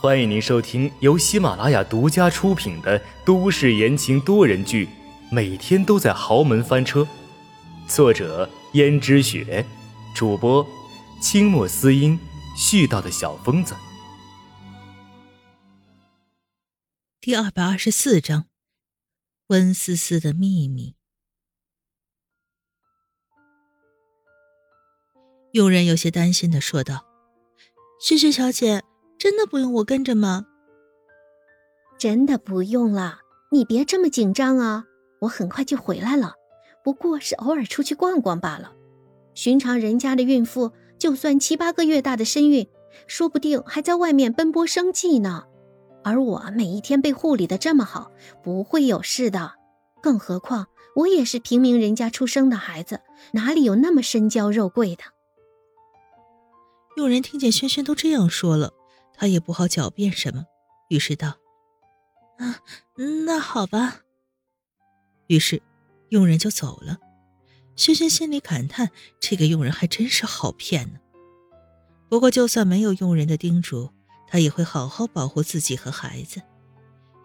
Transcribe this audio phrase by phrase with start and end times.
[0.00, 4.86] 欢迎您收听由喜马拉雅独家出品的都市言情多人剧
[5.30, 7.00] 《每天都在豪门翻车》，
[7.88, 9.64] 作者：胭脂雪，
[10.14, 10.66] 主播：
[11.22, 12.18] 清墨思音，
[12.54, 13.74] 絮叨的小疯子。
[17.20, 18.44] 第二百二十四章，
[19.46, 20.96] 温思思的秘密。
[25.52, 27.06] 佣人有些担心的说道
[27.98, 28.82] ：“萱萱小姐。”
[29.24, 30.44] 真的不用我跟着吗？
[31.96, 33.20] 真的不用了，
[33.50, 34.84] 你别这么紧张啊！
[35.20, 36.34] 我很快就回来了，
[36.84, 38.74] 不过是偶尔出去逛逛罢了。
[39.32, 42.68] 寻常人家的孕妇，就算七八个月大的身孕，
[43.06, 45.44] 说不定还在外面奔波生计呢。
[46.02, 48.12] 而我每一天被护理的这么好，
[48.42, 49.52] 不会有事的。
[50.02, 53.00] 更何况我也是平民人家出生的孩子，
[53.32, 55.02] 哪里有那么身娇肉贵的？
[56.98, 58.74] 佣人听见轩轩都这样说了。
[59.16, 60.44] 他也不好狡辩什么，
[60.88, 61.36] 于是道
[62.38, 62.60] ：“啊，
[63.24, 64.02] 那好吧。”
[65.28, 65.62] 于是，
[66.10, 66.98] 佣人就走了。
[67.76, 71.00] 轩轩心里感叹：这个佣人还真是好骗呢。
[72.08, 73.90] 不过，就算没有佣人的叮嘱，
[74.28, 76.42] 他也会好好保护自己和孩子，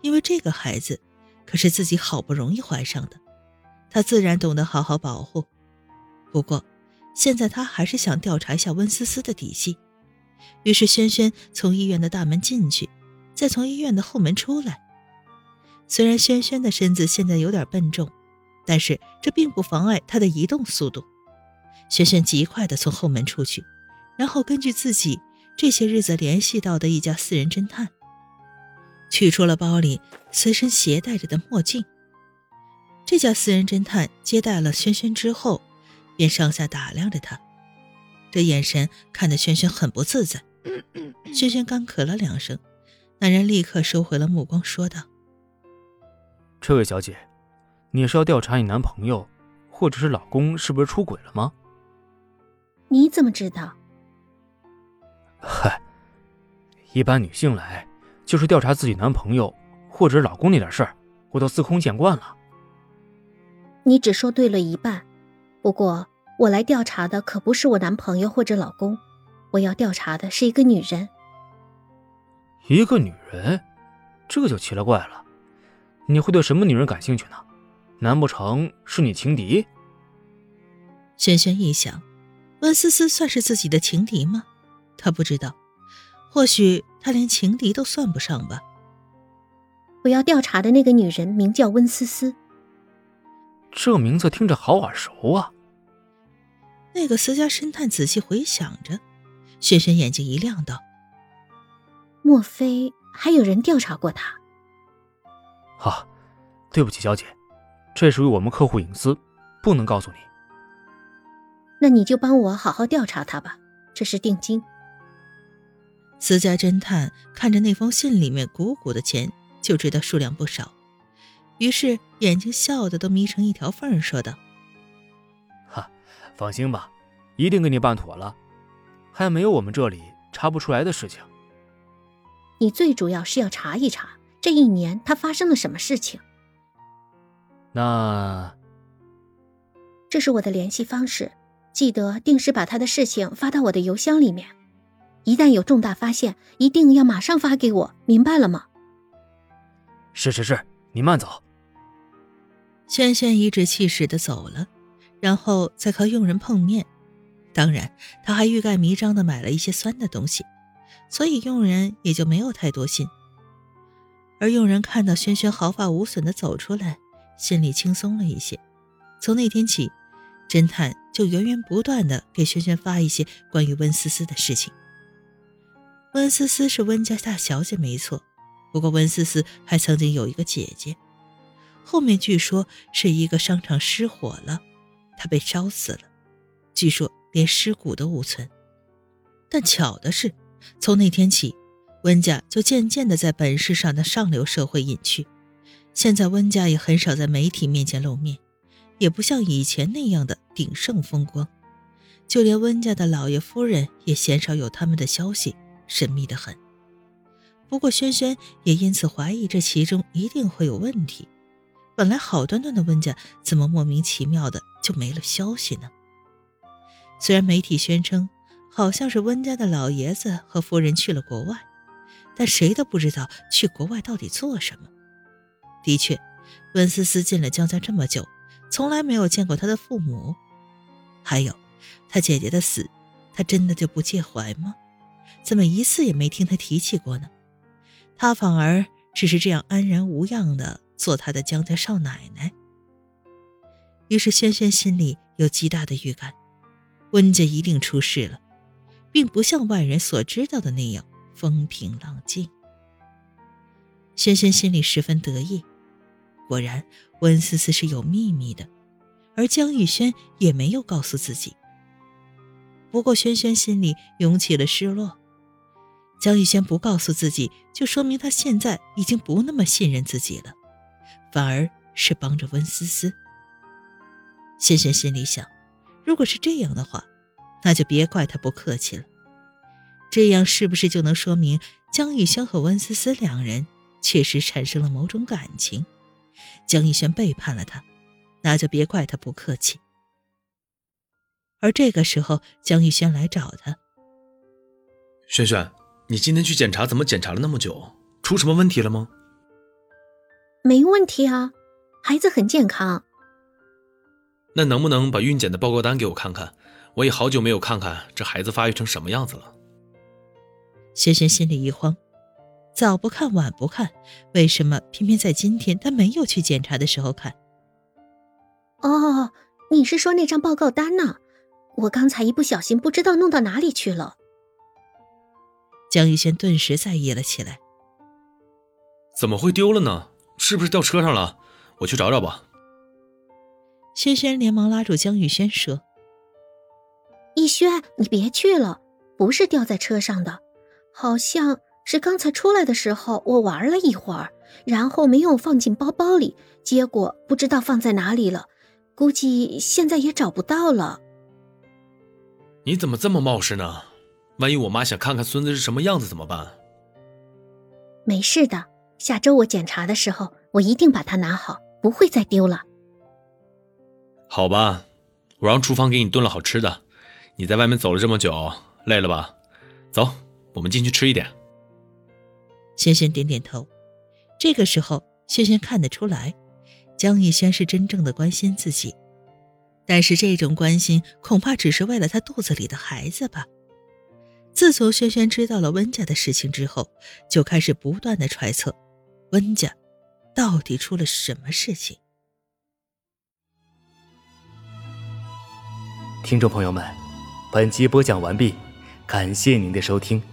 [0.01, 0.99] 因为这个孩子
[1.45, 3.19] 可是自己好不容易怀上的，
[3.91, 5.43] 他自然懂得好好保护。
[6.31, 6.63] 不过，
[7.15, 9.77] 现在他还是想调查一下温思思的底细。
[10.63, 12.89] 于是，轩轩从医院的大门进去，
[13.33, 14.81] 再从医院的后门出来。
[15.87, 18.11] 虽然轩轩的身子现在有点笨重，
[18.65, 21.03] 但是这并不妨碍他的移动速度。
[21.89, 23.63] 轩轩极快地从后门出去，
[24.17, 25.19] 然后根据自己
[25.57, 27.89] 这些日子联系到的一家私人侦探，
[29.09, 29.99] 取出了包里
[30.31, 31.83] 随身携带着的墨镜。
[33.05, 35.61] 这家私人侦探接待了轩轩之后，
[36.15, 37.41] 便上下打量着他。
[38.31, 40.41] 这眼神看得轩轩很不自在。
[41.33, 42.59] 轩轩干咳了两声，
[43.19, 45.01] 那人立刻收回了目光，说道
[46.59, 47.17] ：“这位小姐，
[47.91, 49.27] 你是要调查你男朋友
[49.69, 51.51] 或者是老公是不是出轨了吗？”
[52.89, 53.73] 你怎么知道？
[55.39, 55.81] 嗨，
[56.93, 57.87] 一般女性来
[58.25, 59.53] 就是调查自己男朋友
[59.87, 60.95] 或者老公那点事儿，
[61.31, 62.35] 我都司空见惯了。
[63.83, 65.05] 你只说对了一半，
[65.61, 66.07] 不过。
[66.39, 68.97] 我来调查的可不是我男朋友或者老公，
[69.51, 71.09] 我要调查的是一个女人。
[72.69, 73.59] 一个女人，
[74.29, 75.25] 这就奇了怪了。
[76.07, 77.35] 你会对什么女人感兴趣呢？
[77.99, 79.67] 难不成是你情敌？
[81.17, 82.01] 轩轩一想，
[82.61, 84.45] 温思思算是自己的情敌吗？
[84.97, 85.53] 他不知道，
[86.31, 88.61] 或许他连情敌都算不上吧。
[90.05, 92.33] 我要调查的那个女人名叫温思思。
[93.73, 95.51] 这名字听着好耳熟啊。
[96.99, 98.99] 那个私家侦探仔细回想着，
[99.61, 100.83] 轩轩眼睛一亮，道
[102.21, 104.33] ：“莫非还有人调查过他
[105.79, 106.05] ？”“啊，
[106.73, 107.25] 对不起，小姐，
[107.95, 109.17] 这属于我们客户隐私，
[109.63, 110.17] 不能告诉你。
[111.79, 113.57] ”“那你就帮我好好调查他吧，
[113.93, 114.61] 这是定金。”
[116.19, 120.73] 私家侦探看着那封信里面鼓鼓的钱，就知道数量不少，
[121.59, 124.33] 于是眼睛笑得都眯成一条缝，说道。
[126.39, 126.89] 放心吧，
[127.35, 128.33] 一定给你办妥了，
[129.11, 130.01] 还没有我们这里
[130.31, 131.21] 查不出来的事情。
[132.59, 136.17] 你最主要是要查一查这一年他发生了什么事情。
[137.73, 138.55] 那，
[140.09, 141.29] 这是我的联系方式，
[141.73, 144.47] 记得定时把他的事情发到我的邮箱里面。
[145.25, 148.67] 一旦有重大发现，一定要马上发给我，明白了吗？
[150.13, 150.57] 是是是，
[150.93, 151.43] 你慢走。
[152.87, 154.65] 轩轩颐指气使的走了。
[155.19, 156.85] 然后再和佣人碰面，
[157.53, 160.45] 当然他还欲盖弥彰的买了一些酸的东西，
[161.09, 163.07] 所以佣人也就没有太多心。
[164.39, 166.97] 而佣人看到轩轩毫发无损的走出来，
[167.37, 168.59] 心里轻松了一些。
[169.21, 169.91] 从那天起，
[170.49, 174.71] 侦探就源源不断的给轩轩发一些关于温思思的事情。
[176.13, 178.23] 温思思是温家大小姐没错，
[178.71, 180.95] 不过温思思还曾经有一个姐姐，
[181.83, 184.61] 后面据说是一个商场失火了。
[185.19, 185.99] 他被烧死了，
[186.73, 188.49] 据说连尸骨都无存。
[189.49, 190.33] 但巧的是，
[190.79, 191.53] 从那天起，
[192.05, 195.27] 温家就渐渐的在本市上的上流社会隐去。
[195.93, 198.37] 现在温家也很少在媒体面前露面，
[198.97, 201.45] 也不像以前那样的鼎盛风光。
[202.25, 205.53] 就连温家的老爷夫人也鲜少有他们的消息，
[205.87, 206.55] 神秘的很。
[207.67, 211.27] 不过轩轩也因此怀疑这其中一定会有问题。
[211.99, 214.61] 本来好端端的温家，怎么莫名其妙的？
[214.81, 215.89] 就没了消息呢。
[217.19, 218.29] 虽然媒体宣称
[218.71, 221.57] 好像是温家的老爷子和夫人去了国外，
[222.37, 224.87] 但谁都不知道去国外到底做什么。
[225.83, 226.17] 的确，
[226.73, 228.25] 温思思进了江家这么久，
[228.71, 230.33] 从来没有见过他的父母。
[231.21, 231.53] 还有，
[232.07, 232.89] 他姐姐的死，
[233.33, 234.73] 他真的就不介怀吗？
[235.43, 237.27] 怎么一次也没听他提起过呢？
[238.15, 242.51] 他反而只是这样安然无恙的做他的江家少奶奶。
[244.09, 246.33] 于是，轩轩心里有极大的预感，
[247.11, 248.39] 温家一定出事了，
[249.11, 252.49] 并不像外人所知道的那样风平浪静。
[254.15, 255.63] 轩轩心里十分得意，
[256.47, 256.83] 果然
[257.21, 258.67] 温思思是有秘密的，
[259.35, 261.55] 而江玉轩也没有告诉自己。
[262.91, 265.17] 不过，轩轩心里涌起了失落。
[266.19, 270.53] 江玉轩不告诉自己，就说明他现在已经不那么信任自己了，
[271.31, 273.13] 反而是帮着温思思。
[274.59, 275.45] 轩轩心里想，
[276.05, 277.03] 如果是这样的话，
[277.63, 279.03] 那就别怪他不客气了。
[280.11, 281.59] 这样是不是就能说明
[281.93, 283.67] 江玉轩和温思思两人
[284.01, 285.85] 确实产生了某种感情？
[286.67, 287.83] 江玉轩背叛了他，
[288.41, 289.79] 那就别怪他不客气。
[291.61, 293.77] 而这个时候，江玉轩来找他，
[295.27, 295.69] 轩轩，
[296.07, 297.95] 你今天去检查，怎么检查了那么久？
[298.23, 299.09] 出什么问题了吗？
[300.63, 301.51] 没问题啊，
[302.03, 303.03] 孩子很健康。
[304.55, 306.53] 那能不能把孕检的报告单给我看看？
[306.95, 309.53] 我也好久没有看看这孩子发育成什么样子了。
[310.95, 311.95] 轩轩心里一慌，
[312.75, 313.89] 早不看晚不看，
[314.33, 317.35] 为什么偏偏在今天他没有去检查的时候看？
[318.81, 319.31] 哦，
[319.71, 321.17] 你是说那张报告单呢？
[321.77, 324.15] 我刚才一不小心，不知道弄到哪里去了。
[325.89, 327.59] 江玉轩顿时在意了起来。
[329.17, 330.09] 怎么会丢了呢？
[330.49, 331.37] 是不是掉车上了？
[331.77, 332.43] 我去找找吧。
[333.93, 335.81] 轩轩连忙拉住江玉轩说
[337.37, 338.81] ：“逸轩，你别去了，
[339.15, 340.39] 不是掉在车上的，
[340.91, 344.33] 好像是刚才出来的时候我玩了一会儿，
[344.65, 348.47] 然后没有放进包包里，结果不知道放在哪里了，
[348.95, 350.99] 估计现在也找不到了。”
[352.65, 353.83] 你怎么这么冒失呢？
[354.39, 356.47] 万一我妈想看看孙子是什么样子怎么办？
[358.03, 358.65] 没事的，
[358.97, 362.61] 下周我检查的时候，我一定把它拿好，不会再丢了。
[364.27, 364.85] 好吧，
[365.39, 366.81] 我让厨房给你炖了好吃的。
[367.35, 368.51] 你在外面走了这么久，
[368.85, 369.33] 累了吧？
[369.91, 370.07] 走，
[370.53, 371.25] 我们进去吃一点。
[372.77, 373.67] 轩轩点点头。
[374.39, 376.33] 这个时候，轩轩看得出来，
[376.97, 378.95] 江逸轩是真正的关心自己，
[379.85, 383.45] 但是这种关心恐怕只是为了他肚子里的孩子吧。
[384.53, 386.89] 自从轩轩知道了温家的事情之后，
[387.29, 388.75] 就开始不断的揣测，
[389.31, 389.73] 温家
[390.39, 391.97] 到底出了什么事情。
[396.23, 396.81] 听众朋友们，
[397.51, 398.55] 本集播讲完毕，
[399.05, 400.23] 感谢您的收听。